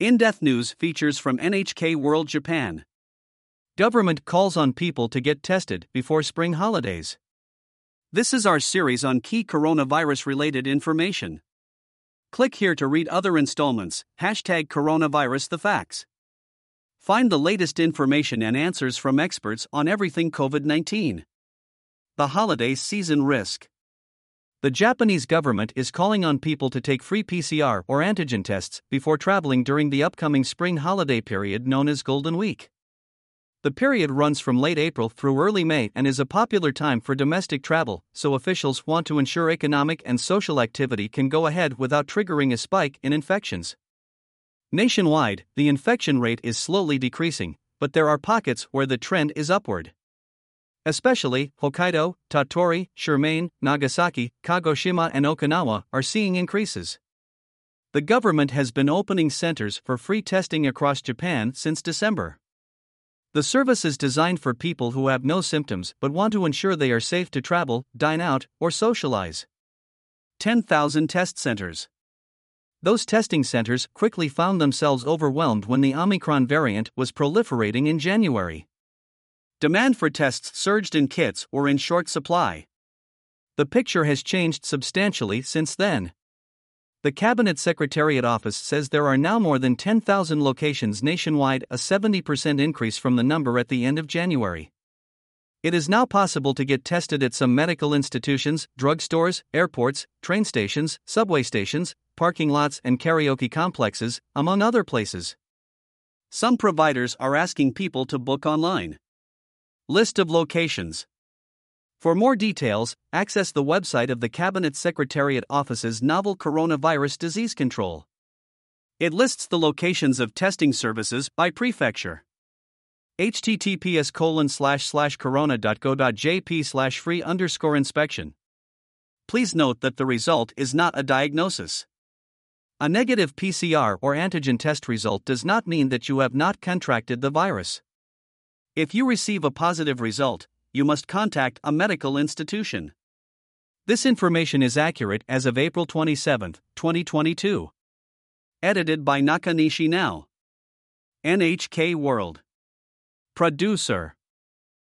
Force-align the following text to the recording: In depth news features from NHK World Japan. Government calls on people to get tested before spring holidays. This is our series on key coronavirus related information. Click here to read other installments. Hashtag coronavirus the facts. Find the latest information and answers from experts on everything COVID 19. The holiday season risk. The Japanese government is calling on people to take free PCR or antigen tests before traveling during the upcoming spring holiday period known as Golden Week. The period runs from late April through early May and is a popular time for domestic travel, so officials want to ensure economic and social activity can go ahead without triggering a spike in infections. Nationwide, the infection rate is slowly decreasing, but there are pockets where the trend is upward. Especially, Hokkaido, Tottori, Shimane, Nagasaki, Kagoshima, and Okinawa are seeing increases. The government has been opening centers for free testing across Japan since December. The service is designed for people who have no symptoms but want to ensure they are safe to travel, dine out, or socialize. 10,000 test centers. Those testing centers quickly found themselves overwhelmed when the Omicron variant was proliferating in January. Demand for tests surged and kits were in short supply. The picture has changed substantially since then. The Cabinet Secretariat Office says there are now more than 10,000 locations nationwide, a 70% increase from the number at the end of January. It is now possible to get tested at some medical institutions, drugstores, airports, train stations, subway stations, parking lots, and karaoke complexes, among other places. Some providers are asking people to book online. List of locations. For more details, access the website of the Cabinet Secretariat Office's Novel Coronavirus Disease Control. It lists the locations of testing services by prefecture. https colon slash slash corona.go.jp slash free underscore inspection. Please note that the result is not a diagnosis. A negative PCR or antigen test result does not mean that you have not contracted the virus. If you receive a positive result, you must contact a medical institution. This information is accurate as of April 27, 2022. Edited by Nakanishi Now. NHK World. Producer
In 0.00 0.16
depth 0.16 0.40
news 0.40 0.72
features 0.72 1.18
from 1.18 1.36
NHK 1.36 1.94
World 1.94 2.26
Japan. 2.26 2.86
Government 3.76 4.24
calls 4.24 4.56
on 4.56 4.72
people 4.72 5.10
to 5.10 5.20
get 5.20 5.42
tested 5.42 5.88
before 5.92 6.22
spring 6.22 6.54
holidays. 6.54 7.18
This 8.10 8.32
is 8.32 8.46
our 8.46 8.60
series 8.60 9.04
on 9.04 9.20
key 9.20 9.44
coronavirus 9.44 10.24
related 10.24 10.66
information. 10.66 11.42
Click 12.32 12.54
here 12.54 12.74
to 12.76 12.86
read 12.86 13.08
other 13.08 13.36
installments. 13.36 14.06
Hashtag 14.22 14.68
coronavirus 14.68 15.50
the 15.50 15.58
facts. 15.58 16.06
Find 16.98 17.30
the 17.30 17.38
latest 17.38 17.78
information 17.78 18.42
and 18.42 18.56
answers 18.56 18.96
from 18.96 19.20
experts 19.20 19.66
on 19.70 19.86
everything 19.86 20.30
COVID 20.30 20.64
19. 20.64 21.26
The 22.16 22.28
holiday 22.28 22.74
season 22.74 23.24
risk. 23.24 23.68
The 24.62 24.70
Japanese 24.70 25.24
government 25.24 25.72
is 25.74 25.90
calling 25.90 26.22
on 26.22 26.38
people 26.38 26.68
to 26.68 26.82
take 26.82 27.02
free 27.02 27.22
PCR 27.22 27.82
or 27.88 28.00
antigen 28.00 28.44
tests 28.44 28.82
before 28.90 29.16
traveling 29.16 29.64
during 29.64 29.88
the 29.88 30.02
upcoming 30.02 30.44
spring 30.44 30.76
holiday 30.76 31.22
period 31.22 31.66
known 31.66 31.88
as 31.88 32.02
Golden 32.02 32.36
Week. 32.36 32.68
The 33.62 33.70
period 33.70 34.10
runs 34.10 34.38
from 34.38 34.60
late 34.60 34.78
April 34.78 35.08
through 35.08 35.40
early 35.40 35.64
May 35.64 35.90
and 35.94 36.06
is 36.06 36.20
a 36.20 36.26
popular 36.26 36.72
time 36.72 37.00
for 37.00 37.14
domestic 37.14 37.62
travel, 37.62 38.04
so 38.12 38.34
officials 38.34 38.86
want 38.86 39.06
to 39.06 39.18
ensure 39.18 39.50
economic 39.50 40.02
and 40.04 40.20
social 40.20 40.60
activity 40.60 41.08
can 41.08 41.30
go 41.30 41.46
ahead 41.46 41.78
without 41.78 42.06
triggering 42.06 42.52
a 42.52 42.58
spike 42.58 42.98
in 43.02 43.14
infections. 43.14 43.78
Nationwide, 44.70 45.46
the 45.56 45.68
infection 45.68 46.20
rate 46.20 46.40
is 46.44 46.58
slowly 46.58 46.98
decreasing, 46.98 47.56
but 47.78 47.94
there 47.94 48.10
are 48.10 48.18
pockets 48.18 48.64
where 48.72 48.84
the 48.84 48.98
trend 48.98 49.32
is 49.34 49.48
upward. 49.50 49.94
Especially, 50.86 51.52
Hokkaido, 51.62 52.14
Tottori, 52.30 52.88
Shimane, 52.96 53.50
Nagasaki, 53.60 54.32
Kagoshima, 54.42 55.10
and 55.12 55.26
Okinawa 55.26 55.84
are 55.92 56.02
seeing 56.02 56.36
increases. 56.36 56.98
The 57.92 58.00
government 58.00 58.52
has 58.52 58.70
been 58.70 58.88
opening 58.88 59.30
centers 59.30 59.82
for 59.84 59.98
free 59.98 60.22
testing 60.22 60.66
across 60.66 61.02
Japan 61.02 61.52
since 61.54 61.82
December. 61.82 62.38
The 63.34 63.42
service 63.42 63.84
is 63.84 63.98
designed 63.98 64.40
for 64.40 64.54
people 64.54 64.92
who 64.92 65.08
have 65.08 65.24
no 65.24 65.40
symptoms 65.40 65.94
but 66.00 66.12
want 66.12 66.32
to 66.32 66.46
ensure 66.46 66.74
they 66.74 66.92
are 66.92 67.00
safe 67.00 67.30
to 67.32 67.42
travel, 67.42 67.84
dine 67.96 68.20
out, 68.20 68.46
or 68.58 68.70
socialize. 68.70 69.46
10,000 70.38 71.10
test 71.10 71.38
centers. 71.38 71.88
Those 72.82 73.04
testing 73.04 73.44
centers 73.44 73.86
quickly 73.92 74.28
found 74.28 74.60
themselves 74.60 75.04
overwhelmed 75.04 75.66
when 75.66 75.82
the 75.82 75.94
Omicron 75.94 76.46
variant 76.46 76.90
was 76.96 77.12
proliferating 77.12 77.86
in 77.86 77.98
January. 77.98 78.66
Demand 79.60 79.94
for 79.94 80.08
tests 80.08 80.58
surged 80.58 80.94
and 80.94 81.10
kits 81.10 81.46
were 81.52 81.68
in 81.68 81.76
short 81.76 82.08
supply. 82.08 82.66
The 83.58 83.66
picture 83.66 84.04
has 84.04 84.22
changed 84.22 84.64
substantially 84.64 85.42
since 85.42 85.76
then. 85.76 86.12
The 87.02 87.12
Cabinet 87.12 87.58
Secretariat 87.58 88.24
Office 88.24 88.56
says 88.56 88.88
there 88.88 89.06
are 89.06 89.18
now 89.18 89.38
more 89.38 89.58
than 89.58 89.76
10,000 89.76 90.42
locations 90.42 91.02
nationwide, 91.02 91.66
a 91.70 91.76
70% 91.76 92.58
increase 92.58 92.96
from 92.96 93.16
the 93.16 93.22
number 93.22 93.58
at 93.58 93.68
the 93.68 93.84
end 93.84 93.98
of 93.98 94.06
January. 94.06 94.70
It 95.62 95.74
is 95.74 95.90
now 95.90 96.06
possible 96.06 96.54
to 96.54 96.64
get 96.64 96.82
tested 96.82 97.22
at 97.22 97.34
some 97.34 97.54
medical 97.54 97.92
institutions, 97.92 98.66
drugstores, 98.78 99.42
airports, 99.52 100.06
train 100.22 100.46
stations, 100.46 100.98
subway 101.04 101.42
stations, 101.42 101.94
parking 102.16 102.48
lots, 102.48 102.80
and 102.82 102.98
karaoke 102.98 103.50
complexes, 103.50 104.22
among 104.34 104.62
other 104.62 104.84
places. 104.84 105.36
Some 106.30 106.56
providers 106.56 107.14
are 107.20 107.36
asking 107.36 107.74
people 107.74 108.06
to 108.06 108.18
book 108.18 108.46
online. 108.46 108.96
List 109.90 110.20
of 110.20 110.30
locations. 110.30 111.04
For 112.00 112.14
more 112.14 112.36
details, 112.36 112.94
access 113.12 113.50
the 113.50 113.64
website 113.64 114.08
of 114.08 114.20
the 114.20 114.28
Cabinet 114.28 114.76
Secretariat 114.76 115.42
Office's 115.50 116.00
Novel 116.00 116.36
Coronavirus 116.36 117.18
Disease 117.18 117.54
Control. 117.54 118.06
It 119.00 119.12
lists 119.12 119.48
the 119.48 119.58
locations 119.58 120.20
of 120.20 120.32
testing 120.32 120.72
services 120.72 121.28
by 121.36 121.50
prefecture. 121.50 122.22
https 123.18 124.12
colon 124.12 124.48
slash 124.48 124.86
slash 124.86 125.16
corona.go.jp 125.16 126.64
slash 126.64 127.00
free 127.00 127.20
underscore 127.20 127.74
inspection. 127.74 128.34
Please 129.26 129.56
note 129.56 129.80
that 129.80 129.96
the 129.96 130.06
result 130.06 130.52
is 130.56 130.72
not 130.72 130.96
a 130.96 131.02
diagnosis. 131.02 131.84
A 132.78 132.88
negative 132.88 133.34
PCR 133.34 133.98
or 134.00 134.14
antigen 134.14 134.56
test 134.56 134.86
result 134.86 135.24
does 135.24 135.44
not 135.44 135.66
mean 135.66 135.88
that 135.88 136.08
you 136.08 136.20
have 136.20 136.32
not 136.32 136.60
contracted 136.60 137.22
the 137.22 137.30
virus. 137.30 137.82
If 138.76 138.94
you 138.94 139.04
receive 139.04 139.42
a 139.42 139.50
positive 139.50 140.00
result, 140.00 140.46
you 140.72 140.84
must 140.84 141.08
contact 141.08 141.58
a 141.64 141.72
medical 141.72 142.16
institution. 142.16 142.92
This 143.88 144.06
information 144.06 144.62
is 144.62 144.76
accurate 144.76 145.24
as 145.28 145.44
of 145.44 145.58
April 145.58 145.86
27, 145.86 146.52
2022. 146.76 147.70
Edited 148.62 149.04
by 149.04 149.20
Nakanishi 149.20 149.88
Now. 149.88 150.28
NHK 151.24 151.96
World. 151.96 152.42
Producer 153.34 154.14